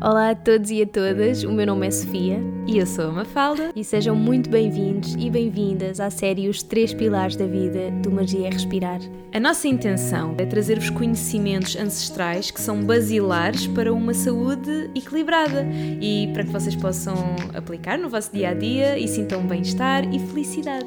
[0.00, 3.12] Olá a todos e a todas, o meu nome é Sofia e eu sou a
[3.12, 8.08] Mafalda e sejam muito bem-vindos e bem-vindas à série Os Três Pilares da Vida do
[8.08, 9.00] Magia é Respirar.
[9.34, 15.66] A nossa intenção é trazer-vos conhecimentos ancestrais que são basilares para uma saúde equilibrada
[16.00, 17.16] e para que vocês possam
[17.52, 20.86] aplicar no vosso dia a dia e sintam bem-estar e felicidade.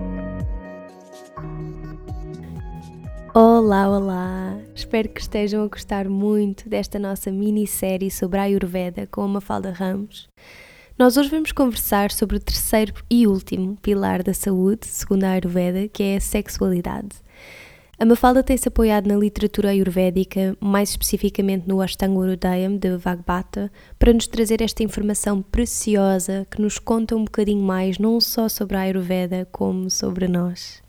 [3.33, 4.59] Olá, olá!
[4.75, 9.71] Espero que estejam a gostar muito desta nossa minissérie sobre a Ayurveda com a Mafalda
[9.71, 10.27] Ramos.
[10.99, 15.87] Nós hoje vamos conversar sobre o terceiro e último pilar da saúde, segundo a Ayurveda,
[15.87, 17.07] que é a sexualidade.
[17.97, 24.11] A Mafalda tem-se apoiado na literatura ayurvédica, mais especificamente no Ashtanga Urudayam de Vagbata, para
[24.11, 28.81] nos trazer esta informação preciosa que nos conta um bocadinho mais não só sobre a
[28.81, 30.80] Ayurveda, como sobre nós.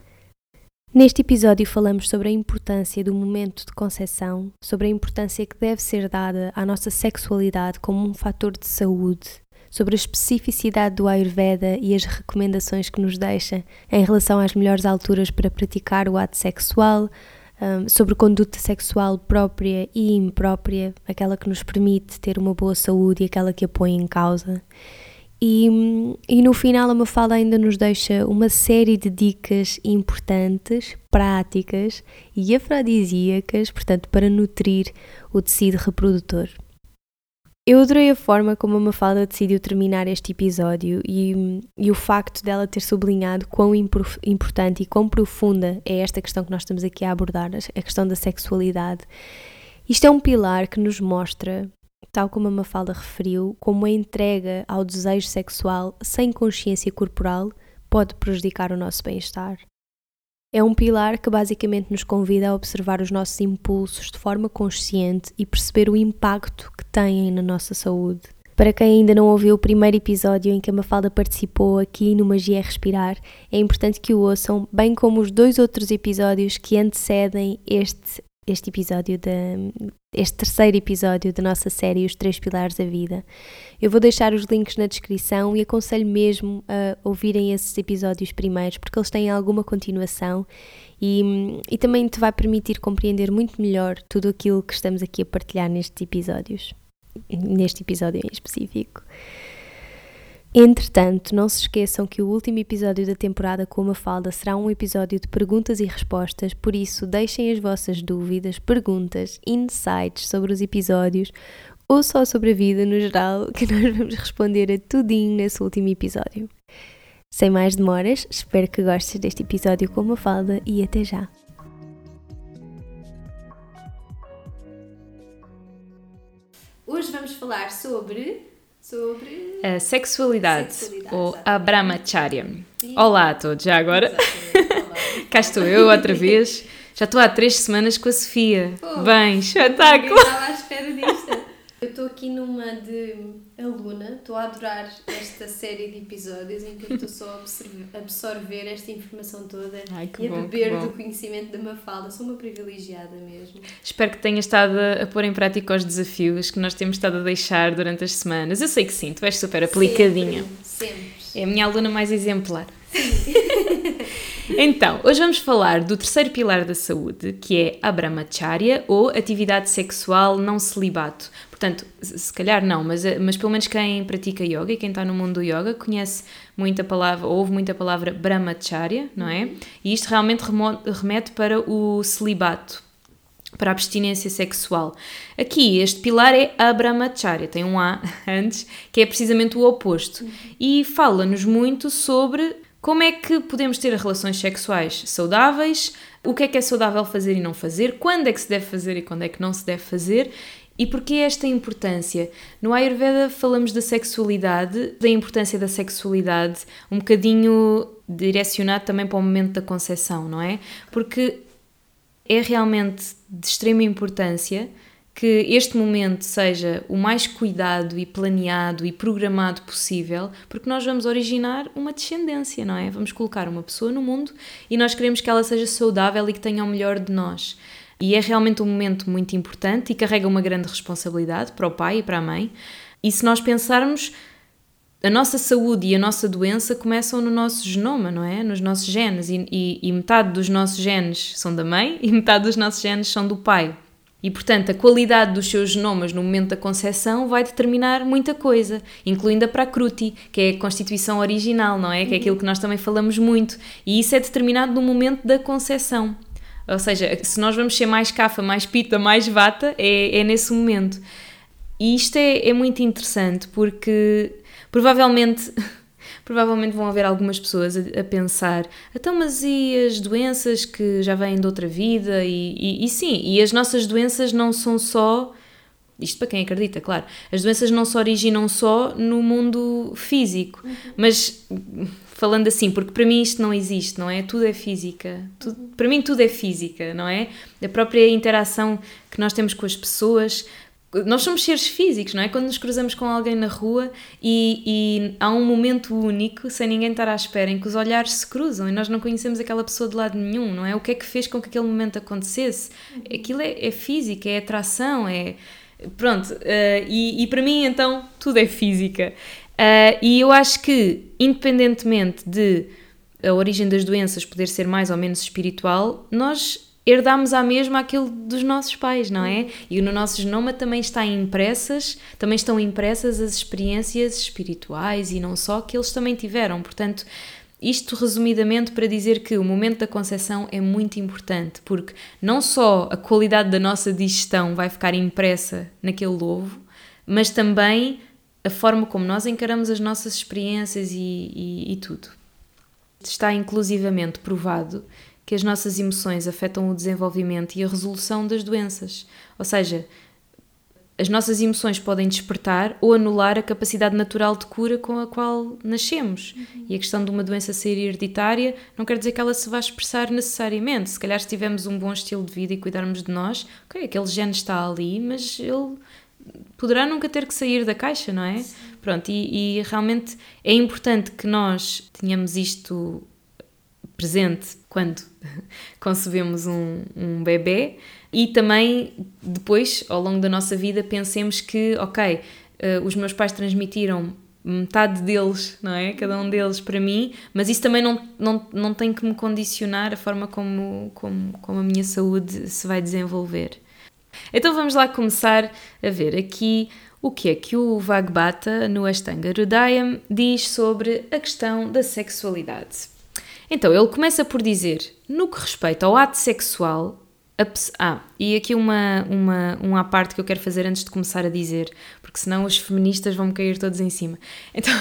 [0.94, 5.80] Neste episódio falamos sobre a importância do momento de concepção, sobre a importância que deve
[5.80, 11.78] ser dada à nossa sexualidade como um fator de saúde, sobre a especificidade do Ayurveda
[11.80, 16.36] e as recomendações que nos deixa em relação às melhores alturas para praticar o ato
[16.36, 17.08] sexual,
[17.88, 23.26] sobre conduta sexual própria e imprópria, aquela que nos permite ter uma boa saúde e
[23.26, 24.62] aquela que a põe em causa.
[25.44, 25.66] E,
[26.28, 32.04] e no final a Mafalda ainda nos deixa uma série de dicas importantes, práticas
[32.36, 34.92] e afrodisíacas, portanto, para nutrir
[35.32, 36.48] o tecido reprodutor.
[37.66, 42.44] Eu adorei a forma como a Mafalda decidiu terminar este episódio e, e o facto
[42.44, 47.04] dela ter sublinhado quão importante e quão profunda é esta questão que nós estamos aqui
[47.04, 49.02] a abordar, a questão da sexualidade.
[49.88, 51.68] Isto é um pilar que nos mostra
[52.10, 57.50] tal como a Mafalda referiu, como a entrega ao desejo sexual sem consciência corporal
[57.88, 59.58] pode prejudicar o nosso bem-estar.
[60.54, 65.32] É um pilar que basicamente nos convida a observar os nossos impulsos de forma consciente
[65.38, 68.20] e perceber o impacto que têm na nossa saúde.
[68.54, 72.24] Para quem ainda não ouviu o primeiro episódio em que a Mafalda participou aqui no
[72.24, 73.16] Magia é Respirar,
[73.50, 78.70] é importante que o ouçam, bem como os dois outros episódios que antecedem este este
[78.70, 79.30] episódio, de,
[80.12, 83.24] este terceiro episódio da nossa série Os Três Pilares da Vida.
[83.80, 88.78] Eu vou deixar os links na descrição e aconselho mesmo a ouvirem esses episódios primeiros,
[88.78, 90.44] porque eles têm alguma continuação
[91.00, 95.26] e, e também te vai permitir compreender muito melhor tudo aquilo que estamos aqui a
[95.26, 96.74] partilhar nestes episódios,
[97.30, 99.04] neste episódio em específico.
[100.54, 104.70] Entretanto, não se esqueçam que o último episódio da temporada com a Mafalda será um
[104.70, 110.60] episódio de perguntas e respostas, por isso deixem as vossas dúvidas, perguntas, insights sobre os
[110.60, 111.32] episódios
[111.88, 115.88] ou só sobre a vida no geral, que nós vamos responder a tudinho nesse último
[115.88, 116.46] episódio.
[117.30, 121.30] Sem mais demoras, espero que gostes deste episódio com a Mafalda e até já!
[126.86, 128.52] Hoje vamos falar sobre
[128.82, 132.44] sobre a sexualidade, sexualidade ou a brahmacharya.
[132.96, 134.12] Olá a todos, já agora.
[135.30, 136.64] Cá estou eu outra vez.
[136.94, 138.74] Já estou há três semanas com a Sofia.
[138.80, 140.18] Pô, Bem, espetáculo!
[140.18, 141.42] Estava à espera disto.
[141.80, 143.16] Eu estou aqui numa de
[143.58, 147.42] aluna, estou a adorar esta série de episódios em que eu estou só
[147.92, 152.12] a absorver esta informação toda Ai, e bom, a beber do conhecimento da Mafalda.
[152.12, 153.60] Sou uma privilegiada mesmo.
[153.82, 157.22] Espero que tenhas estado a pôr em prática os desafios que nós temos estado a
[157.22, 158.60] deixar durante as semanas.
[158.60, 160.44] Eu sei que sim, tu és super aplicadinha.
[160.62, 160.94] Sempre.
[161.18, 161.40] sempre.
[161.40, 162.66] É a minha aluna mais exemplar.
[164.58, 169.70] então, hoje vamos falar do terceiro pilar da saúde, que é a brahmacharya, ou atividade
[169.70, 171.30] sexual não celibato.
[171.50, 175.14] Portanto, se calhar não, mas, mas pelo menos quem pratica yoga e quem está no
[175.14, 176.24] mundo do yoga conhece
[176.56, 179.50] muita palavra, ouve muita palavra brahmacharya, não é?
[179.84, 182.82] E isto realmente remete para o celibato,
[183.56, 184.96] para a abstinência sexual.
[185.38, 190.26] Aqui, este pilar é a brahmacharya, tem um A antes, que é precisamente o oposto.
[190.58, 195.92] E fala-nos muito sobre como é que podemos ter relações sexuais saudáveis,
[196.24, 198.66] o que é que é saudável fazer e não fazer, quando é que se deve
[198.66, 200.32] fazer e quando é que não se deve fazer.
[200.76, 202.28] E porquê esta importância?
[202.60, 209.22] No Ayurveda falamos da sexualidade, da importância da sexualidade, um bocadinho direcionado também para o
[209.22, 210.58] momento da concepção, não é?
[210.90, 211.38] Porque
[212.28, 214.68] é realmente de extrema importância
[215.14, 221.04] que este momento seja o mais cuidado e planeado e programado possível, porque nós vamos
[221.04, 222.90] originar uma descendência, não é?
[222.90, 224.32] Vamos colocar uma pessoa no mundo
[224.70, 227.58] e nós queremos que ela seja saudável e que tenha o melhor de nós.
[228.00, 231.98] E é realmente um momento muito importante e carrega uma grande responsabilidade para o pai
[231.98, 232.50] e para a mãe.
[233.02, 234.12] E se nós pensarmos,
[235.04, 238.42] a nossa saúde e a nossa doença começam no nosso genoma, não é?
[238.42, 239.28] Nos nossos genes.
[239.28, 243.08] E, e, e metade dos nossos genes são da mãe e metade dos nossos genes
[243.08, 243.76] são do pai.
[244.22, 248.80] E, portanto, a qualidade dos seus genomas no momento da concepção vai determinar muita coisa,
[249.04, 252.06] incluindo a Prakruti, que é a constituição original, não é?
[252.06, 253.58] Que é aquilo que nós também falamos muito.
[253.84, 256.16] E isso é determinado no momento da concepção.
[256.68, 260.52] Ou seja, se nós vamos ser mais cafa, mais pita, mais vata, é, é nesse
[260.52, 261.00] momento.
[261.80, 264.32] E isto é, é muito interessante porque
[264.70, 265.52] provavelmente
[266.24, 271.14] provavelmente vão haver algumas pessoas a, a, pensar, então, mas e as doenças que já
[271.14, 272.24] vêm de outra vida?
[272.24, 275.32] E, e, e, sim, e as nossas doenças não são só.
[276.00, 277.04] Isto para quem acredita, claro.
[277.30, 280.74] As doenças não se originam só no mundo físico, uhum.
[280.96, 281.46] mas
[282.22, 284.22] falando assim, porque para mim isto não existe, não é?
[284.22, 285.28] Tudo é física.
[285.40, 287.28] Tudo, para mim tudo é física, não é?
[287.60, 288.78] A própria interação
[289.10, 290.46] que nós temos com as pessoas,
[291.06, 292.28] nós somos seres físicos, não é?
[292.28, 293.90] Quando nos cruzamos com alguém na rua
[294.22, 298.12] e, e, há um momento único, sem ninguém estar à espera, em que os olhares
[298.12, 300.76] se cruzam e nós não conhecemos aquela pessoa de lado nenhum, não é?
[300.76, 302.70] O que é que fez com que aquele momento acontecesse?
[303.12, 305.36] Aquilo é, é física, é atração, é.
[305.96, 309.14] Pronto, uh, e, e, para mim então tudo é física.
[309.52, 312.66] Uh, e eu acho que, independentemente de
[313.22, 318.08] a origem das doenças poder ser mais ou menos espiritual, nós herdamos à mesma aquilo
[318.10, 319.46] dos nossos pais, não é?
[319.70, 325.36] E no nosso genoma também está impressas, também estão impressas as experiências espirituais e não
[325.36, 326.60] só que eles também tiveram.
[326.60, 327.04] Portanto,
[327.60, 332.88] isto resumidamente para dizer que o momento da concepção é muito importante, porque não só
[332.90, 336.60] a qualidade da nossa digestão vai ficar impressa naquele ovo,
[337.06, 338.00] mas também
[338.42, 342.08] a forma como nós encaramos as nossas experiências e, e, e tudo.
[343.00, 344.84] Está inclusivamente provado
[345.24, 349.06] que as nossas emoções afetam o desenvolvimento e a resolução das doenças.
[349.38, 349.86] Ou seja,
[350.98, 355.56] as nossas emoções podem despertar ou anular a capacidade natural de cura com a qual
[355.64, 356.34] nascemos.
[356.36, 356.66] Uhum.
[356.68, 359.58] E a questão de uma doença ser hereditária não quer dizer que ela se vá
[359.58, 360.90] expressar necessariamente.
[360.90, 364.06] Se calhar, se tivermos um bom estilo de vida e cuidarmos de nós, ok, aquele
[364.06, 365.76] gene está ali, mas ele
[366.56, 368.38] poderá nunca ter que sair da caixa, não é?
[368.38, 368.54] Sim.
[368.80, 373.02] Pronto, e, e realmente é importante que nós tenhamos isto
[374.02, 375.00] presente quando
[375.78, 377.76] concebemos um, um bebê
[378.12, 383.30] e também depois, ao longo da nossa vida, pensemos que, ok, uh, os meus pais
[383.30, 384.12] transmitiram
[384.44, 385.92] metade deles, não é?
[385.92, 389.92] Cada um deles para mim, mas isso também não, não, não tem que me condicionar
[389.92, 393.52] a forma como, como, como a minha saúde se vai desenvolver.
[394.32, 396.68] Então vamos lá começar a ver aqui
[397.00, 402.90] o que é que o Vagbata no Ashtanga Hridayam diz sobre a questão da sexualidade.
[403.54, 407.06] Então, ele começa por dizer, no que respeita ao ato sexual,
[407.78, 411.28] ah, e aqui uma, uma, uma parte que eu quero fazer antes de começar a
[411.28, 411.70] dizer,
[412.00, 414.18] porque senão os feministas vão me cair todos em cima.
[414.54, 414.72] Então,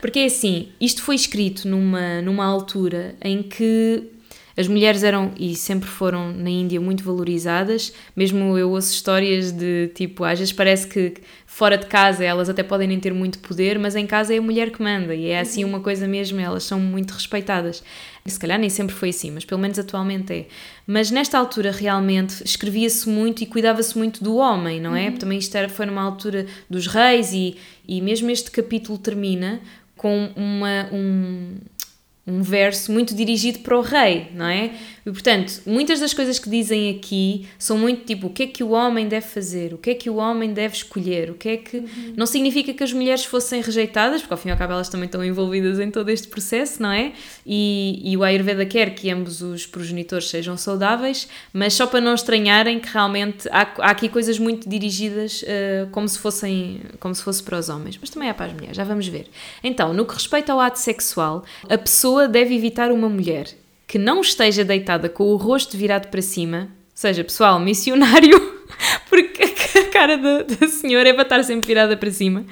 [0.00, 4.10] porque é assim, isto foi escrito numa, numa altura em que
[4.56, 9.90] as mulheres eram e sempre foram na Índia muito valorizadas, mesmo eu ouço histórias de
[9.94, 11.14] tipo, às vezes parece que
[11.46, 14.42] fora de casa elas até podem nem ter muito poder, mas em casa é a
[14.42, 17.82] mulher que manda e é assim uma coisa mesmo, elas são muito respeitadas.
[18.24, 20.46] E se calhar nem sempre foi assim, mas pelo menos atualmente é.
[20.86, 25.08] Mas nesta altura realmente escrevia-se muito e cuidava-se muito do homem, não é?
[25.08, 25.16] Uhum.
[25.16, 27.56] Também isto era, foi numa altura dos reis e,
[27.86, 29.60] e mesmo este capítulo termina
[29.96, 31.56] com uma, um,
[32.24, 34.70] um verso muito dirigido para o rei, não é?
[35.04, 38.62] E portanto, muitas das coisas que dizem aqui são muito tipo o que é que
[38.62, 41.56] o homem deve fazer, o que é que o homem deve escolher, o que é
[41.56, 41.78] que.
[41.78, 42.14] Uhum.
[42.16, 45.06] Não significa que as mulheres fossem rejeitadas, porque ao fim e ao cabo elas também
[45.06, 47.12] estão envolvidas em todo este processo, não é?
[47.44, 52.14] E, e o Ayurveda quer que ambos os progenitores sejam saudáveis, mas só para não
[52.14, 57.22] estranharem que realmente há, há aqui coisas muito dirigidas uh, como se fossem como se
[57.24, 59.26] fosse para os homens, mas também é para as mulheres, já vamos ver.
[59.64, 63.46] Então, no que respeita ao ato sexual, a pessoa deve evitar uma mulher
[63.86, 68.40] que não esteja deitada com o rosto virado para cima, seja pessoal missionário,
[69.10, 69.42] porque
[69.78, 72.46] a cara da, da senhora é para estar sempre virada para cima,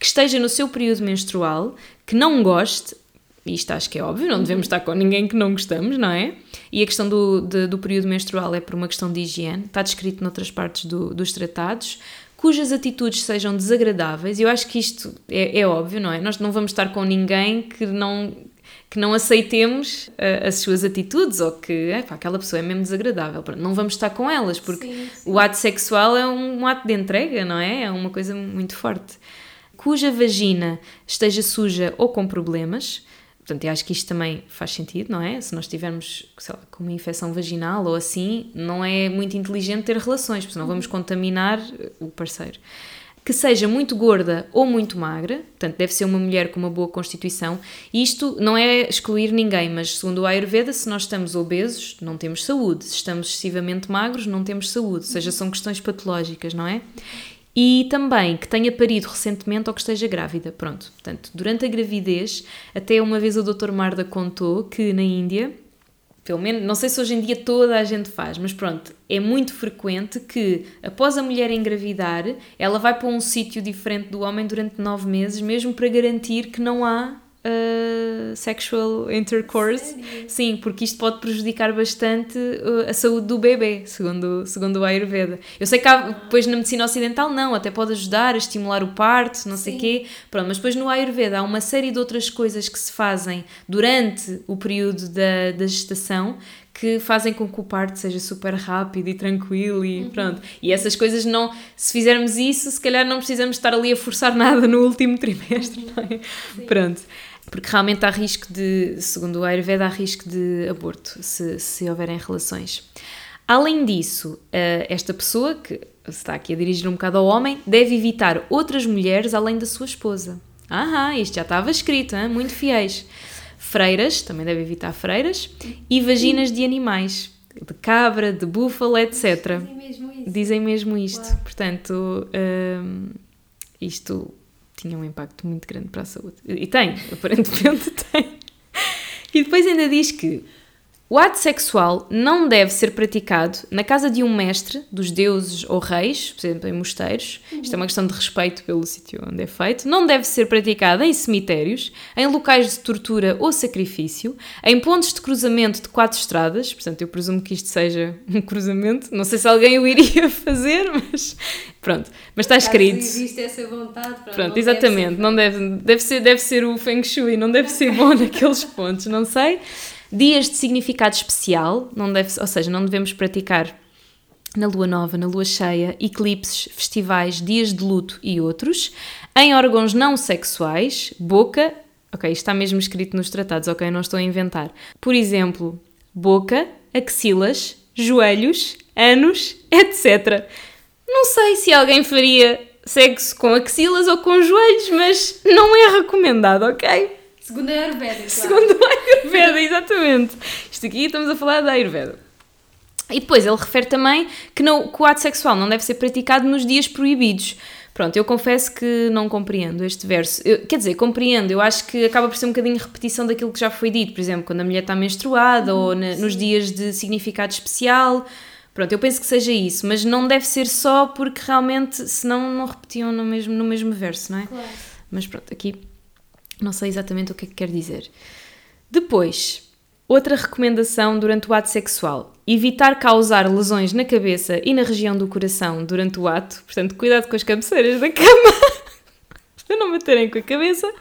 [0.00, 2.96] que esteja no seu período menstrual, que não goste,
[3.44, 6.34] isto acho que é óbvio, não devemos estar com ninguém que não gostamos, não é?
[6.72, 9.82] E a questão do, de, do período menstrual é por uma questão de higiene, está
[9.82, 11.98] descrito noutras partes do, dos tratados,
[12.36, 16.20] cujas atitudes sejam desagradáveis, e eu acho que isto é, é óbvio, não é?
[16.20, 18.32] Nós não vamos estar com ninguém que não
[18.88, 23.42] que não aceitemos uh, as suas atitudes ou que pá, aquela pessoa é mesmo desagradável.
[23.56, 25.30] Não vamos estar com elas, porque sim, sim.
[25.30, 27.84] o ato sexual é um, um ato de entrega, não é?
[27.84, 29.18] É uma coisa muito forte.
[29.76, 33.04] Cuja vagina esteja suja ou com problemas,
[33.46, 35.40] Portanto, eu acho que isto também faz sentido, não é?
[35.40, 39.84] Se nós tivermos, sei lá, com uma infecção vaginal ou assim, não é muito inteligente
[39.84, 41.60] ter relações, porque senão vamos contaminar
[42.00, 42.58] o parceiro
[43.26, 46.86] que seja muito gorda ou muito magra, portanto, deve ser uma mulher com uma boa
[46.86, 47.58] constituição.
[47.92, 52.44] Isto não é excluir ninguém, mas segundo o Ayurveda, se nós estamos obesos, não temos
[52.44, 52.84] saúde.
[52.84, 55.06] Se estamos excessivamente magros, não temos saúde.
[55.06, 56.80] Ou seja, são questões patológicas, não é?
[57.56, 60.52] E também que tenha parido recentemente ou que esteja grávida.
[60.52, 63.72] Pronto, portanto, durante a gravidez, até uma vez o Dr.
[63.72, 65.52] Marda contou que na Índia
[66.26, 69.20] pelo menos, não sei se hoje em dia toda a gente faz, mas pronto, é
[69.20, 72.24] muito frequente que após a mulher engravidar,
[72.58, 76.60] ela vai para um sítio diferente do homem durante nove meses, mesmo para garantir que
[76.60, 79.84] não há uh, sexual intercourse.
[79.84, 80.24] Sério?
[80.28, 85.38] Sim, porque isto pode prejudicar bastante uh, a saúde do bebê, segundo, segundo o Ayurveda.
[85.58, 88.88] Eu sei que há, depois na medicina ocidental não, até pode ajudar a estimular o
[88.88, 90.06] parto, não sei o quê.
[90.30, 94.40] Pronto, mas depois no Ayurveda há uma série de outras coisas que se fazem durante
[94.46, 96.38] o período da, da gestação
[96.78, 100.10] que fazem com que o parto seja super rápido e tranquilo e uhum.
[100.10, 100.42] pronto.
[100.60, 104.34] E essas coisas não, se fizermos isso, se calhar não precisamos estar ali a forçar
[104.36, 106.20] nada no último trimestre, não é?
[106.66, 107.00] Pronto
[107.50, 112.18] porque realmente há risco de, segundo o Ayurveda, há risco de aborto se, se houverem
[112.18, 112.88] relações.
[113.46, 117.94] Além disso, eh, esta pessoa, que está aqui a dirigir um bocado ao homem, deve
[117.94, 120.40] evitar outras mulheres além da sua esposa.
[120.68, 122.28] Ah, isto já estava escrito, hein?
[122.28, 123.06] muito fiéis.
[123.56, 125.50] Freiras, também deve evitar freiras,
[125.88, 129.58] e vaginas de animais, de cabra, de búfalo, etc.
[129.58, 130.30] Dizem mesmo, isso.
[130.30, 131.36] Dizem mesmo isto.
[131.42, 132.28] Portanto,
[132.82, 133.10] um,
[133.80, 134.34] isto
[134.76, 136.36] tinha um impacto muito grande para a saúde.
[136.44, 138.38] E tem, aparentemente tem.
[139.32, 140.44] E depois ainda diz que
[141.08, 145.78] o ato sexual não deve ser praticado na casa de um mestre, dos deuses ou
[145.78, 147.40] reis, por exemplo, em mosteiros.
[147.62, 149.88] Isto é uma questão de respeito pelo sítio onde é feito.
[149.88, 155.20] Não deve ser praticado em cemitérios, em locais de tortura ou sacrifício, em pontos de
[155.20, 156.74] cruzamento de quatro estradas.
[156.74, 159.14] Portanto, eu presumo que isto seja um cruzamento.
[159.14, 161.36] Não sei se alguém o iria fazer, mas
[161.80, 162.10] pronto.
[162.34, 162.98] Mas está escrito.
[162.98, 164.16] existe essa vontade.
[164.34, 165.10] Pronto, não exatamente.
[165.10, 168.64] Deve não deve, deve ser, deve ser o Feng Shui, não deve ser bom naqueles
[168.64, 169.60] pontos, não sei.
[170.10, 173.76] Dias de significado especial, não deve, ou seja, não devemos praticar
[174.56, 178.92] na lua nova, na lua cheia, eclipses, festivais, dias de luto e outros.
[179.36, 181.74] Em órgãos não sexuais, boca,
[182.12, 184.72] ok, está mesmo escrito nos tratados, ok, não estou a inventar.
[185.00, 185.78] Por exemplo,
[186.14, 190.48] boca, axilas, joelhos, anos, etc.
[191.06, 196.62] Não sei se alguém faria sexo com axilas ou com joelhos, mas não é recomendado,
[196.62, 197.15] ok?
[197.46, 198.28] Segundo a Ayurveda, claro.
[198.28, 200.36] Segundo a Ayurveda, exatamente.
[200.68, 202.18] Isto aqui estamos a falar da Ayurveda.
[203.08, 206.44] E depois ele refere também que, não, que o ato sexual não deve ser praticado
[206.48, 207.56] nos dias proibidos.
[207.94, 210.42] Pronto, eu confesso que não compreendo este verso.
[210.44, 213.60] Eu, quer dizer, compreendo, eu acho que acaba por ser um bocadinho repetição daquilo que
[213.60, 216.92] já foi dito, por exemplo, quando a mulher está menstruada ou na, nos dias de
[216.92, 218.26] significado especial.
[218.74, 222.66] Pronto, eu penso que seja isso, mas não deve ser só porque realmente, senão não
[222.66, 224.46] repetiam no mesmo, no mesmo verso, não é?
[224.48, 224.68] Claro.
[225.12, 225.76] Mas pronto, aqui
[226.60, 228.10] não sei exatamente o que é que quer dizer.
[228.90, 229.70] Depois,
[230.08, 235.28] outra recomendação durante o ato sexual: evitar causar lesões na cabeça e na região do
[235.28, 236.62] coração durante o ato.
[236.64, 238.52] Portanto, cuidado com as cabeceiras da cama
[239.66, 240.92] para não baterem com a cabeça.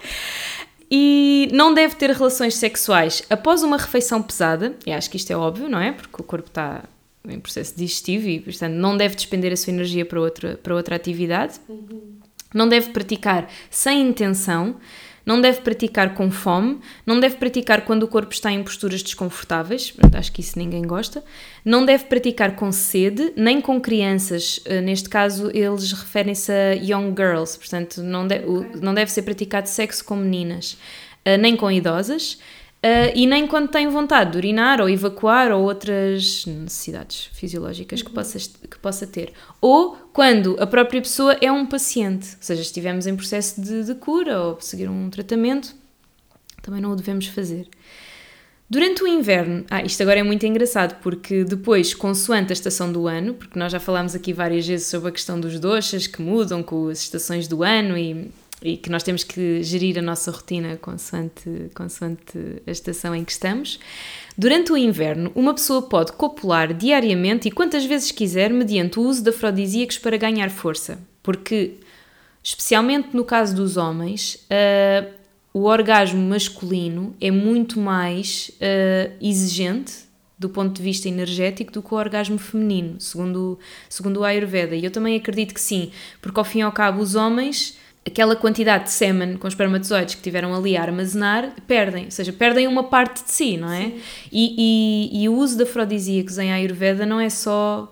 [0.89, 4.75] E não deve ter relações sexuais após uma refeição pesada.
[4.85, 5.91] E acho que isto é óbvio, não é?
[5.91, 6.83] Porque o corpo está
[7.27, 10.95] em processo digestivo e, portanto, não deve despender a sua energia para outra, para outra
[10.95, 11.59] atividade.
[11.67, 12.19] Uhum.
[12.53, 14.77] Não deve praticar sem intenção
[15.25, 19.94] não deve praticar com fome, não deve praticar quando o corpo está em posturas desconfortáveis,
[20.13, 21.24] acho que isso ninguém gosta,
[21.63, 27.13] não deve praticar com sede, nem com crianças, eh, neste caso eles referem-se a young
[27.15, 28.39] girls, portanto não, de,
[28.82, 30.77] não deve ser praticado sexo com meninas,
[31.24, 32.38] eh, nem com idosas,
[32.85, 38.05] Uh, e nem quando tem vontade de urinar ou evacuar ou outras necessidades fisiológicas uhum.
[38.05, 39.33] que, possa, que possa ter.
[39.59, 43.95] Ou quando a própria pessoa é um paciente, ou seja, estivermos em processo de, de
[43.95, 45.75] cura ou seguir um tratamento,
[46.61, 47.67] também não o devemos fazer.
[48.69, 53.07] Durante o inverno, ah, isto agora é muito engraçado porque depois, consoante a estação do
[53.07, 56.61] ano, porque nós já falámos aqui várias vezes sobre a questão dos doxas que mudam
[56.61, 58.31] com as estações do ano e
[58.62, 63.31] e que nós temos que gerir a nossa rotina consoante, consoante a estação em que
[63.31, 63.79] estamos.
[64.38, 69.24] Durante o inverno, uma pessoa pode copular diariamente e quantas vezes quiser mediante o uso
[69.24, 71.75] de afrodisíacos para ganhar força, porque,
[72.43, 75.13] especialmente no caso dos homens, uh,
[75.53, 80.05] o orgasmo masculino é muito mais uh, exigente
[80.38, 83.57] do ponto de vista energético do que o orgasmo feminino, segundo,
[83.88, 84.75] segundo o Ayurveda.
[84.75, 88.35] E eu também acredito que sim, porque ao fim e ao cabo os homens, aquela
[88.35, 92.83] quantidade de sêmen com espermatozoides que tiveram ali a armazenar, perdem, ou seja, perdem uma
[92.83, 93.93] parte de si, não é?
[94.31, 97.91] E, e, e, o uso de afrodisíacos em Ayurveda não é só...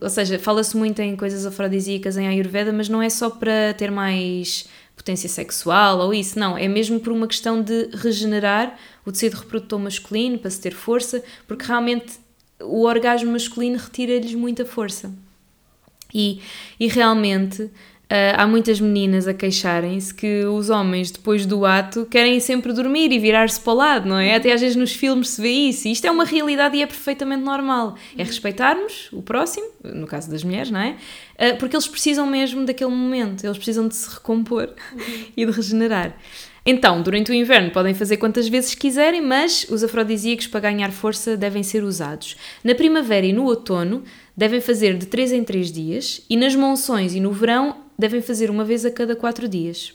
[0.00, 3.90] Ou seja, fala-se muito em coisas afrodisíacas em Ayurveda, mas não é só para ter
[3.90, 9.34] mais potência sexual ou isso, não, é mesmo por uma questão de regenerar o tecido
[9.34, 12.14] reprodutor masculino para se ter força, porque realmente
[12.60, 15.12] o orgasmo masculino retira-lhes muita força.
[16.14, 16.40] E,
[16.80, 17.70] e realmente
[18.06, 23.10] Uh, há muitas meninas a queixarem-se que os homens, depois do ato, querem sempre dormir
[23.10, 24.36] e virar-se para o lado, não é?
[24.36, 25.88] Até às vezes nos filmes se vê isso.
[25.88, 27.96] E isto é uma realidade e é perfeitamente normal.
[28.16, 30.90] É respeitarmos o próximo, no caso das mulheres, não é?
[31.34, 34.72] Uh, porque eles precisam mesmo daquele momento, eles precisam de se recompor
[35.36, 36.16] e de regenerar.
[36.64, 41.36] Então, durante o inverno podem fazer quantas vezes quiserem, mas os afrodisíacos para ganhar força
[41.36, 42.36] devem ser usados.
[42.62, 44.04] Na primavera e no outono
[44.36, 48.50] devem fazer de 3 em 3 dias e nas monções e no verão devem fazer
[48.50, 49.94] uma vez a cada 4 dias.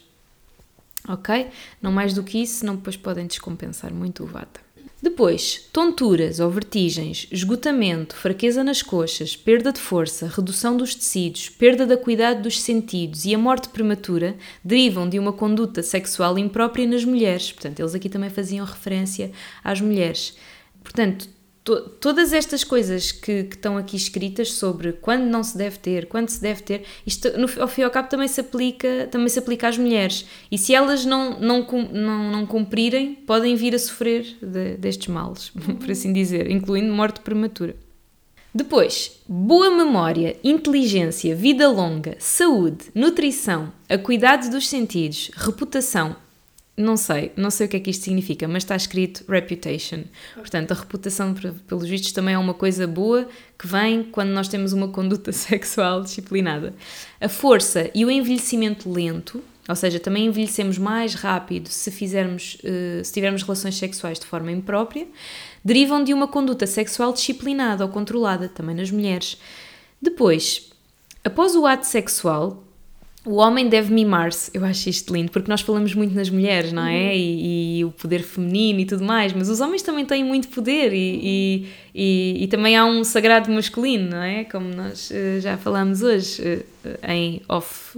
[1.08, 1.48] Ok?
[1.82, 4.60] Não mais do que isso, senão depois podem descompensar muito o vata.
[5.02, 11.88] Depois, tonturas ou vertigens, esgotamento, fraqueza nas coxas, perda de força, redução dos tecidos, perda
[11.88, 17.04] da cuidado dos sentidos e a morte prematura derivam de uma conduta sexual imprópria nas
[17.04, 17.52] mulheres.
[17.52, 19.32] Portanto, eles aqui também faziam referência
[19.64, 20.38] às mulheres.
[20.84, 21.28] Portanto,
[21.64, 26.08] to, todas estas coisas que, que, estão aqui escritas sobre quando não se deve ter,
[26.08, 29.30] quando se deve ter, isto no, ao fim e ao cabo também se aplica, também
[29.30, 30.26] se aplica às mulheres.
[30.52, 35.52] E se elas não, não, não, não cumprirem, podem vir a sofrer de, destes males,
[35.80, 37.76] por assim dizer, incluindo morte prematura.
[38.54, 46.18] Depois, boa memória, inteligência, vida longa, saúde, nutrição, a cuidado dos sentidos, reputação,
[46.76, 50.04] não sei, não sei o que é que isto significa, mas está escrito reputation.
[50.36, 51.34] Portanto, a reputação,
[51.68, 53.28] pelos vistos, também é uma coisa boa
[53.60, 56.74] que vem quando nós temos uma conduta sexual disciplinada.
[57.20, 63.04] A força e o envelhecimento lento, ou seja, também envelhecemos mais rápido se fizermos, uh,
[63.04, 65.08] se tivermos relações sexuais de forma imprópria,
[65.64, 69.38] derivam de uma conduta sexual disciplinada ou controlada, também nas mulheres.
[70.02, 70.72] Depois,
[71.24, 72.64] após o ato sexual,
[73.24, 76.86] o homem deve mimar-se, eu acho isto lindo, porque nós falamos muito nas mulheres, não
[76.86, 77.10] é?
[77.10, 77.12] Uhum.
[77.12, 80.92] E, e, o poder feminino e tudo mais, mas os homens também têm muito poder
[80.92, 84.44] e, e, e também há um sagrado masculino, não é?
[84.46, 86.42] Como nós uh, já falamos hoje
[86.84, 87.96] uh, em off.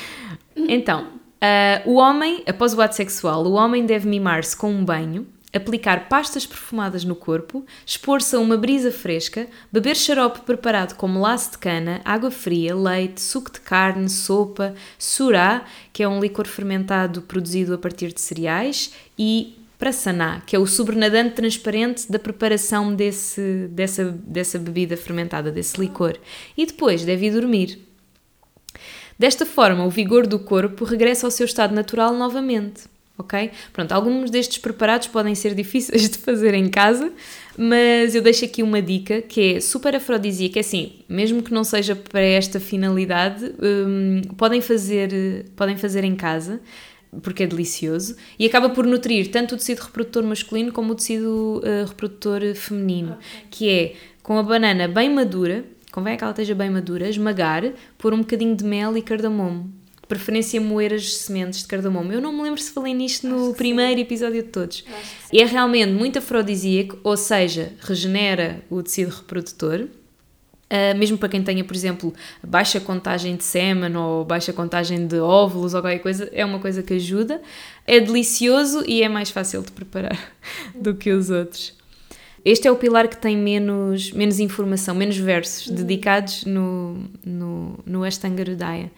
[0.56, 5.26] então, uh, o homem, após o ato sexual, o homem deve mimar-se com um banho,
[5.52, 11.52] aplicar pastas perfumadas no corpo, expor-se a uma brisa fresca, beber xarope preparado com melaço
[11.52, 17.22] de cana, água fria, leite, suco de carne, sopa, surá, que é um licor fermentado
[17.22, 23.68] produzido a partir de cereais, e prasaná, que é o sobrenadante transparente da preparação desse,
[23.70, 26.16] dessa, dessa bebida fermentada, desse licor.
[26.56, 27.78] E depois deve ir dormir.
[29.18, 32.91] Desta forma, o vigor do corpo regressa ao seu estado natural novamente
[33.22, 33.50] ok?
[33.72, 37.10] Pronto, alguns destes preparados podem ser difíceis de fazer em casa,
[37.56, 41.64] mas eu deixo aqui uma dica que é super afrodisíaca, é assim, mesmo que não
[41.64, 46.60] seja para esta finalidade, um, podem, fazer, podem fazer em casa,
[47.22, 51.62] porque é delicioso, e acaba por nutrir tanto o tecido reprodutor masculino como o tecido
[51.64, 53.46] uh, reprodutor feminino, okay.
[53.50, 57.64] que é com a banana bem madura, convém que ela esteja bem madura, esmagar,
[57.98, 59.81] pôr um bocadinho de mel e cardamomo
[60.12, 62.12] preferência moer as sementes de cardamomo.
[62.12, 64.02] Eu não me lembro se falei nisto no primeiro sim.
[64.02, 64.84] episódio de todos.
[65.32, 69.88] E é realmente muito afrodisíaco, ou seja, regenera o tecido reprodutor.
[70.70, 72.14] Uh, mesmo para quem tenha, por exemplo,
[72.46, 76.82] baixa contagem de sêmen ou baixa contagem de óvulos ou qualquer coisa, é uma coisa
[76.82, 77.40] que ajuda.
[77.86, 80.18] É delicioso e é mais fácil de preparar
[80.74, 81.74] do que os outros.
[82.44, 85.74] Este é o pilar que tem menos, menos informação, menos versos uhum.
[85.74, 88.90] dedicados no, no, no Ashtanga Hridaya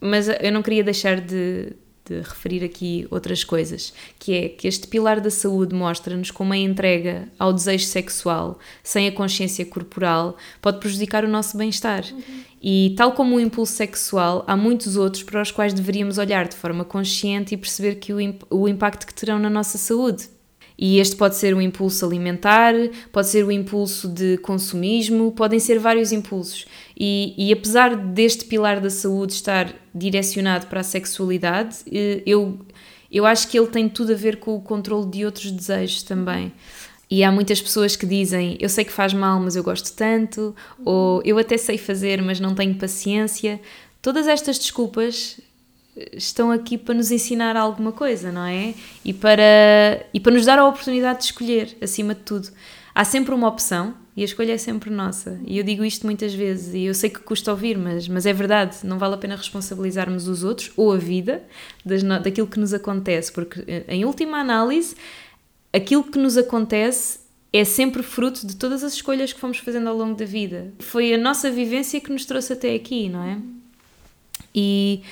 [0.00, 1.72] mas eu não queria deixar de,
[2.08, 6.56] de, referir aqui outras coisas, que é que este pilar da saúde mostra-nos como a
[6.56, 12.04] entrega ao desejo sexual sem a consciência corporal pode prejudicar o nosso bem-estar.
[12.10, 12.50] Uhum.
[12.62, 16.56] E tal como o impulso sexual, há muitos outros para os quais deveríamos olhar de
[16.56, 18.18] forma consciente e perceber que o,
[18.50, 20.28] o impacto que terão na nossa saúde.
[20.82, 22.72] E este pode ser o impulso alimentar,
[23.12, 26.64] pode ser o impulso de consumismo, podem ser vários impulsos.
[26.98, 32.58] E, e apesar deste pilar da saúde estar direcionado para a sexualidade, eh, eu,
[33.12, 36.50] eu acho que ele tem tudo a ver com o controle de outros desejos também.
[37.10, 40.56] E há muitas pessoas que dizem: Eu sei que faz mal, mas eu gosto tanto,
[40.82, 43.60] ou eu até sei fazer, mas não tenho paciência.
[44.00, 45.38] Todas estas desculpas
[46.12, 48.74] estão aqui para nos ensinar alguma coisa, não é?
[49.04, 52.48] E para, e para nos dar a oportunidade de escolher, acima de tudo.
[52.94, 55.40] Há sempre uma opção e a escolha é sempre nossa.
[55.46, 58.32] E eu digo isto muitas vezes e eu sei que custa ouvir, mas, mas é
[58.32, 58.78] verdade.
[58.84, 61.42] Não vale a pena responsabilizarmos os outros ou a vida
[61.84, 64.96] das, daquilo que nos acontece, porque em última análise,
[65.72, 67.20] aquilo que nos acontece
[67.52, 70.72] é sempre fruto de todas as escolhas que fomos fazendo ao longo da vida.
[70.78, 73.38] Foi a nossa vivência que nos trouxe até aqui, não é?
[74.54, 75.02] E,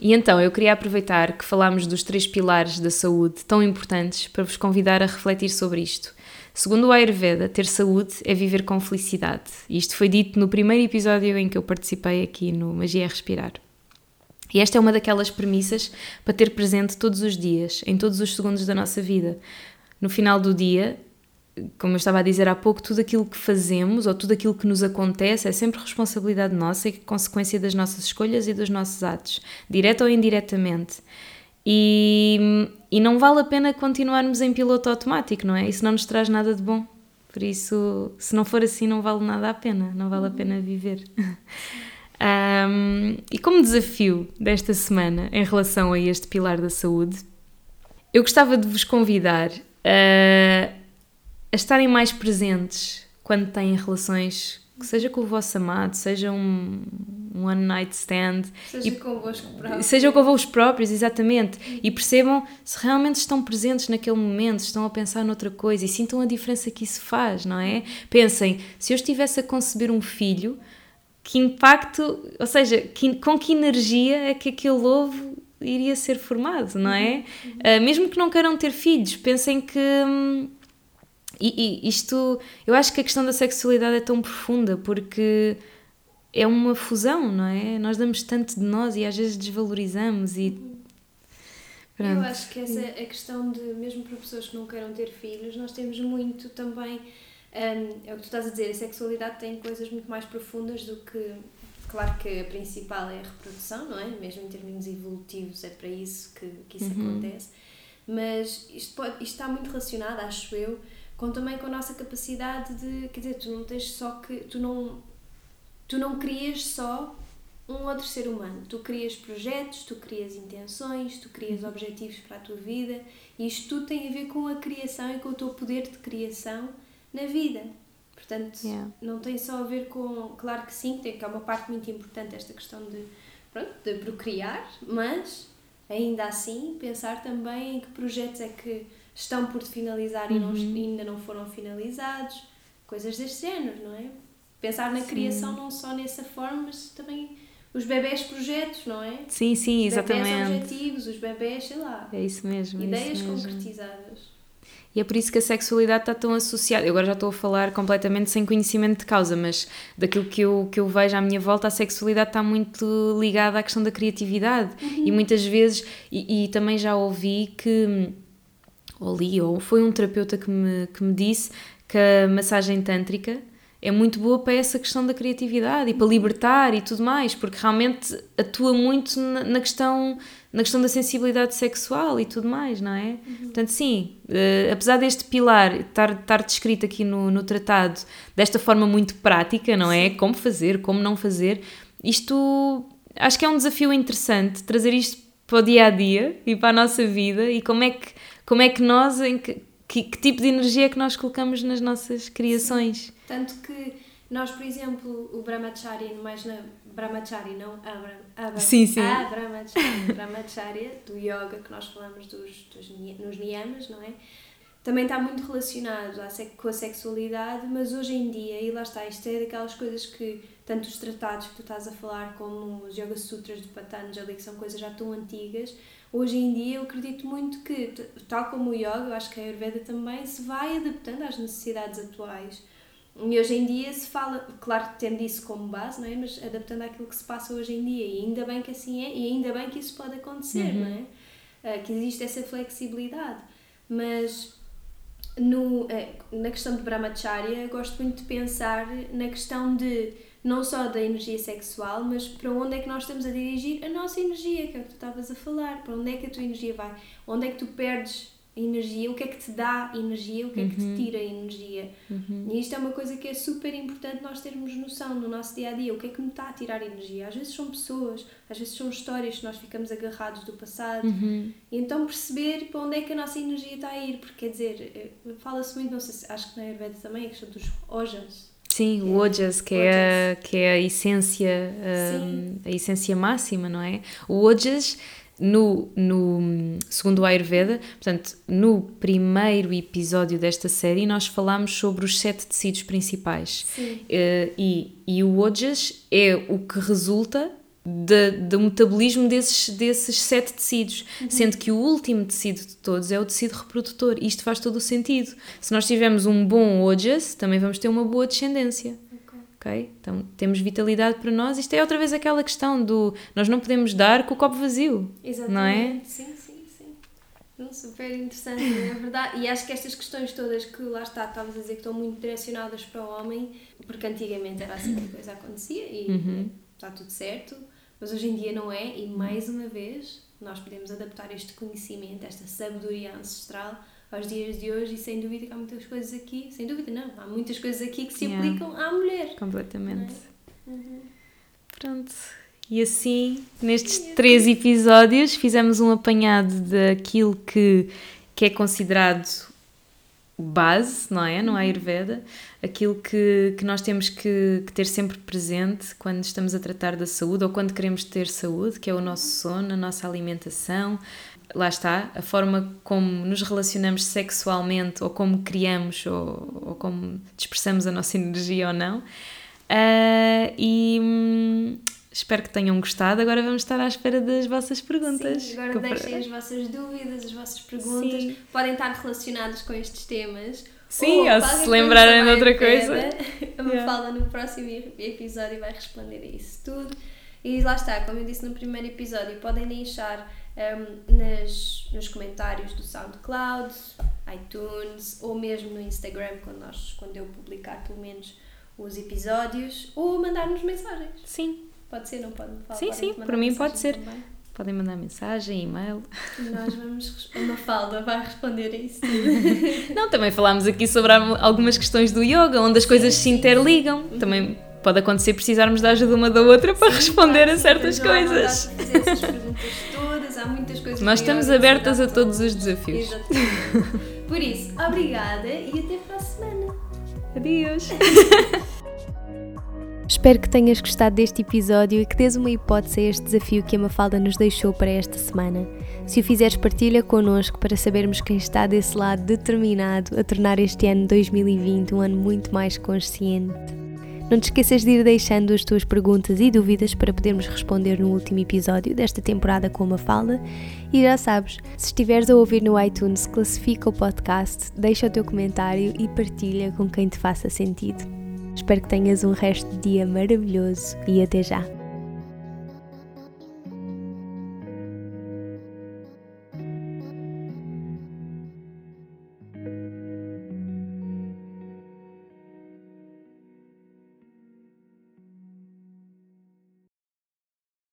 [0.00, 4.44] e então eu queria aproveitar que falámos dos três pilares da saúde tão importantes para
[4.44, 6.14] vos convidar a refletir sobre isto.
[6.52, 9.50] Segundo o Ayurveda, ter saúde é viver com felicidade.
[9.68, 13.52] Isto foi dito no primeiro episódio em que eu participei aqui no Magia é Respirar.
[14.52, 15.90] E esta é uma daquelas premissas
[16.24, 19.38] para ter presente todos os dias, em todos os segundos da nossa vida.
[20.00, 20.96] No final do dia,
[21.78, 24.66] como eu estava a dizer há pouco, tudo aquilo que fazemos ou tudo aquilo que
[24.66, 29.40] nos acontece é sempre responsabilidade nossa e consequência das nossas escolhas e dos nossos atos,
[29.70, 30.96] direta ou indiretamente.
[31.64, 35.68] E, e não vale a pena continuarmos em piloto automático, não é?
[35.68, 36.86] Isso não nos traz nada de bom.
[37.32, 40.60] Por isso, se não for assim, não vale nada a pena, não vale a pena
[40.60, 41.02] viver.
[42.68, 47.18] um, e como desafio desta semana em relação a este pilar da saúde,
[48.12, 49.50] eu gostava de vos convidar
[49.84, 50.83] a,
[51.54, 56.82] a estarem mais presentes quando têm relações seja com o vosso amado, seja um,
[57.32, 58.42] um one night stand.
[58.68, 59.86] Seja e, convosco próprios.
[59.86, 61.80] Seja convosco próprios, exatamente.
[61.80, 65.88] E percebam se realmente estão presentes naquele momento, se estão a pensar noutra coisa e
[65.88, 67.84] sintam a diferença que isso faz, não é?
[68.10, 70.58] Pensem, se eu estivesse a conceber um filho,
[71.22, 76.74] que impacto, ou seja, que, com que energia é que aquele ovo iria ser formado,
[76.74, 77.22] não é?
[77.44, 77.52] Uhum.
[77.52, 79.78] Uh, mesmo que não queiram ter filhos, pensem que.
[79.78, 80.48] Hum,
[81.40, 85.56] e, e, isto, eu acho que a questão da sexualidade é tão profunda porque
[86.32, 87.78] é uma fusão, não é?
[87.78, 90.58] Nós damos tanto de nós e às vezes desvalorizamos e.
[91.96, 92.10] Pronto.
[92.10, 95.12] Eu acho que essa é a questão de, mesmo para pessoas que não queiram ter
[95.12, 97.00] filhos, nós temos muito também.
[97.54, 100.84] Um, é o que tu estás a dizer, a sexualidade tem coisas muito mais profundas
[100.84, 101.34] do que.
[101.86, 104.06] Claro que a principal é a reprodução, não é?
[104.06, 107.10] Mesmo em termos evolutivos, é para isso que, que isso uhum.
[107.10, 107.50] acontece.
[108.08, 110.80] Mas isto, pode, isto está muito relacionado, acho eu,
[111.24, 114.58] com também com a nossa capacidade de, quer dizer, tu não tens só que, tu
[114.58, 115.02] não,
[115.88, 117.16] tu não crias só
[117.66, 121.70] um outro ser humano, tu crias projetos, tu crias intenções, tu crias uhum.
[121.70, 123.00] objetivos para a tua vida
[123.38, 125.96] e isto tudo tem a ver com a criação e com o teu poder de
[125.98, 126.68] criação
[127.10, 127.62] na vida.
[128.14, 128.90] Portanto, yeah.
[129.00, 131.90] não tem só a ver com, claro que sim, tem que é uma parte muito
[131.90, 133.02] importante esta questão de,
[133.50, 135.48] pronto, de procriar, mas
[135.88, 140.36] ainda assim pensar também em que projetos é que estão por finalizar uhum.
[140.36, 140.74] e não, uhum.
[140.74, 142.42] ainda não foram finalizados,
[142.86, 144.06] coisas deste género, não é?
[144.60, 145.06] Pensar na sim.
[145.06, 147.36] criação não só nessa forma, mas também
[147.72, 149.18] os bebés projetos, não é?
[149.28, 150.30] Sim, sim, exatamente.
[150.30, 152.08] Os bebés objetivos, os bebés, sei lá.
[152.12, 152.80] É isso mesmo.
[152.80, 153.48] É ideias isso mesmo.
[153.48, 154.34] concretizadas.
[154.94, 156.86] E é por isso que a sexualidade está tão associada.
[156.86, 159.66] Eu agora já estou a falar completamente sem conhecimento de causa, mas
[159.98, 162.86] daquilo que eu, que eu vejo à minha volta, a sexualidade está muito
[163.18, 164.70] ligada à questão da criatividade.
[164.80, 165.06] Uhum.
[165.06, 168.12] E muitas vezes, e, e também já ouvi que
[169.00, 171.50] ou li, ou foi um terapeuta que me, que me disse
[171.88, 173.38] que a massagem tântrica
[173.84, 177.58] é muito boa para essa questão da criatividade e para libertar e tudo mais, porque
[177.60, 180.16] realmente atua muito na, na questão
[180.50, 183.16] na questão da sensibilidade sexual e tudo mais, não é?
[183.26, 183.36] Uhum.
[183.42, 188.00] Portanto, sim, uh, apesar deste pilar estar, estar descrito aqui no, no tratado
[188.36, 190.10] desta forma muito prática, não é?
[190.10, 191.60] Como fazer, como não fazer,
[192.02, 196.56] isto acho que é um desafio interessante trazer isto para o dia a dia e
[196.56, 198.13] para a nossa vida e como é que
[198.46, 201.62] como é que nós, em que, que, que tipo de energia é que nós colocamos
[201.62, 203.06] nas nossas criações.
[203.06, 203.12] Sim.
[203.26, 203.94] Tanto que
[204.30, 209.00] nós, por exemplo, o Brahmachari, mais na Brahmachari, não Abra, Abra, sim, sim.
[209.00, 214.12] a Brahmachari, Brahmacharya, do yoga que nós falamos dos, dos, nos niyamas, não é?
[214.82, 216.20] Também está muito relacionado
[216.58, 220.42] com a sexualidade, mas hoje em dia, e lá está, isto é daquelas coisas que,
[220.64, 224.42] tanto os tratados que tu estás a falar, como os Yoga Sutras de Patanjali, que
[224.42, 225.74] são coisas já tão antigas,
[226.12, 227.92] hoje em dia eu acredito muito que,
[228.28, 231.98] tal como o yoga, eu acho que a Ayurveda também se vai adaptando às necessidades
[231.98, 232.62] atuais.
[233.16, 236.16] E hoje em dia se fala, claro que tendo isso como base, não é?
[236.16, 238.06] mas adaptando àquilo que se passa hoje em dia.
[238.06, 240.80] E ainda bem que assim é, e ainda bem que isso pode acontecer, uhum.
[240.80, 241.76] não é?
[241.76, 243.40] Uh, que existe essa flexibilidade.
[243.88, 244.54] Mas
[245.38, 245.88] no, uh,
[246.32, 250.12] na questão de Brahmacharya, gosto muito de pensar na questão de
[250.44, 253.88] não só da energia sexual, mas para onde é que nós estamos a dirigir a
[253.88, 256.30] nossa energia, que é o que tu estavas a falar, para onde é que a
[256.30, 256.94] tua energia vai,
[257.26, 260.60] onde é que tu perdes energia, o que é que te dá energia, o que
[260.60, 260.94] é que Uhum.
[260.94, 261.90] te tira energia.
[262.52, 265.70] E isto é uma coisa que é super importante nós termos noção no nosso dia
[265.70, 265.92] a dia.
[265.92, 267.26] O que é que me está a tirar energia?
[267.26, 271.04] Às vezes são pessoas, às vezes são histórias que nós ficamos agarrados do passado.
[271.04, 271.52] Uhum.
[271.72, 274.18] E então perceber para onde é que a nossa energia está a ir.
[274.18, 277.30] Porque quer dizer, eh, fala-se muito, não sei se acho que na Ayurveda também, a
[277.30, 278.53] questão dos ojas.
[278.74, 281.72] Sim, o Ojas, que é, a, que é a essência,
[282.20, 284.00] hum, a essência máxima, não é?
[284.26, 284.98] O Ojas,
[285.38, 292.18] no, no, segundo o Ayurveda, portanto, no primeiro episódio desta série, nós falámos sobre os
[292.18, 293.64] sete tecidos principais.
[293.76, 294.00] Sim.
[294.08, 297.52] Eh, e, e o Ojas é o que resulta
[297.84, 303.20] da- do metabolismo desses, desses sete tecidos, sendo que o último tecido de todos é
[303.20, 304.16] o tecido reprodutor.
[304.22, 305.34] Isto faz todo o sentido.
[305.60, 308.96] Se nós tivermos um bom Ojas, também vamos ter uma boa descendência.
[309.26, 309.38] Ok.
[309.60, 309.90] ok?
[310.00, 311.58] Então temos vitalidade para nós.
[311.58, 315.10] Isto é outra vez aquela questão do nós não podemos dar com o copo vazio.
[315.22, 315.52] Exatamente.
[315.54, 316.00] Não é?
[316.04, 316.94] Sim, sim, sim.
[317.70, 319.40] Super interessante, é verdade.
[319.40, 322.20] E acho que estas questões todas que lá está, estavas a dizer que estão muito
[322.20, 323.52] direcionadas para o homem,
[323.86, 326.48] porque antigamente era assim que a coisa acontecia e Uhum.
[326.74, 327.54] está tudo certo,
[328.04, 328.98] mas hoje em dia não é.
[328.98, 334.70] E mais uma vez, nós podemos adaptar este conhecimento, esta sabedoria ancestral aos dias de
[334.70, 337.80] hoje e sem dúvida que há muitas coisas aqui, sem dúvida não, há muitas coisas
[337.80, 338.46] aqui que se Yeah.
[338.46, 339.36] aplicam à mulher.
[339.36, 340.12] Completamente.
[340.66, 341.00] Uhum.
[341.80, 342.12] Pronto.
[342.70, 347.88] E assim, nestes três episódios, fizemos um apanhado daquilo que,
[348.36, 349.50] que é considerado
[350.36, 351.42] base, não é?
[351.42, 352.22] No Ayurveda.
[352.62, 357.06] Aquilo que, que nós temos que, que ter sempre presente quando estamos a tratar da
[357.06, 360.98] saúde ou quando queremos ter saúde, que é o nosso sono, a nossa alimentação.
[361.54, 367.86] Lá está, a forma como nos relacionamos sexualmente ou como criamos ou, ou como dispersamos
[367.86, 369.02] a nossa energia ou não.
[369.68, 371.78] Ah, e hum,
[372.14, 373.20] espero que tenham gostado.
[373.20, 375.42] Agora vamos estar à espera das vossas perguntas.
[375.42, 378.22] Sim, agora deixem as vossas dúvidas, as vossas perguntas.
[378.22, 378.36] Sim.
[378.52, 380.64] Podem estar relacionadas com estes temas.
[380.88, 383.16] Sim, ou qualquer se coisa lembrarem de outra Ayurveda.
[383.58, 383.86] A Yeah.
[383.86, 386.96] Mafalda no próximo e- episódio vai responder a isso tudo.
[387.42, 392.72] E lá está, como eu disse no primeiro episódio, podem deixar um, nas, nos comentários
[392.74, 393.74] do SoundCloud,
[394.32, 398.38] iTunes ou mesmo no Instagram quando, nós, quando eu publicar pelo menos
[398.78, 401.20] os episódios ou mandar-nos mensagens.
[401.24, 402.50] Sim, Pode ser, não pode?
[402.66, 403.96] Fala- Sim, sim, para mim pode ser.
[403.96, 404.22] também.
[404.52, 406.02] podem mandar mensagem, e-mail.
[406.38, 407.08] Nós vamos.
[407.08, 409.00] res- A Mafalda vai responder a isso.
[409.94, 414.04] Não, também falámos aqui sobre algumas questões do yoga, onde as coisas se interligam.
[414.20, 418.66] Também pode acontecer precisarmos da ajuda uma da outra para responder a certas coisas.
[418.66, 419.62] fazer essas perguntas
[419.94, 423.10] todas, há muitas coisas Nós estamos yoga abertas a todos os desafios.
[423.12, 424.24] Exatamente.
[424.28, 426.74] Por isso, obrigada e até para a semana.
[427.36, 427.88] Adeus!
[430.06, 433.74] Espero que tenhas gostado deste episódio e que dês uma hipótese a este desafio que
[433.74, 435.66] a Mafalda nos deixou para esta semana.
[436.06, 440.86] Se o fizeres, partilha connosco para sabermos quem está desse lado determinado a tornar este
[440.86, 443.54] ano 2020 um ano muito mais consciente.
[444.30, 448.08] Não te esqueças de ir deixando as tuas perguntas e dúvidas para podermos responder no
[448.08, 450.40] último episódio desta temporada com a Mafalda.
[450.92, 455.24] E já sabes, se estiveres a ouvir no iTunes, classifica o podcast, deixa o teu
[455.24, 458.23] comentário e partilha com quem te faça sentido.
[458.64, 461.62] Espero que tenhas um resto de dia maravilhoso e até já!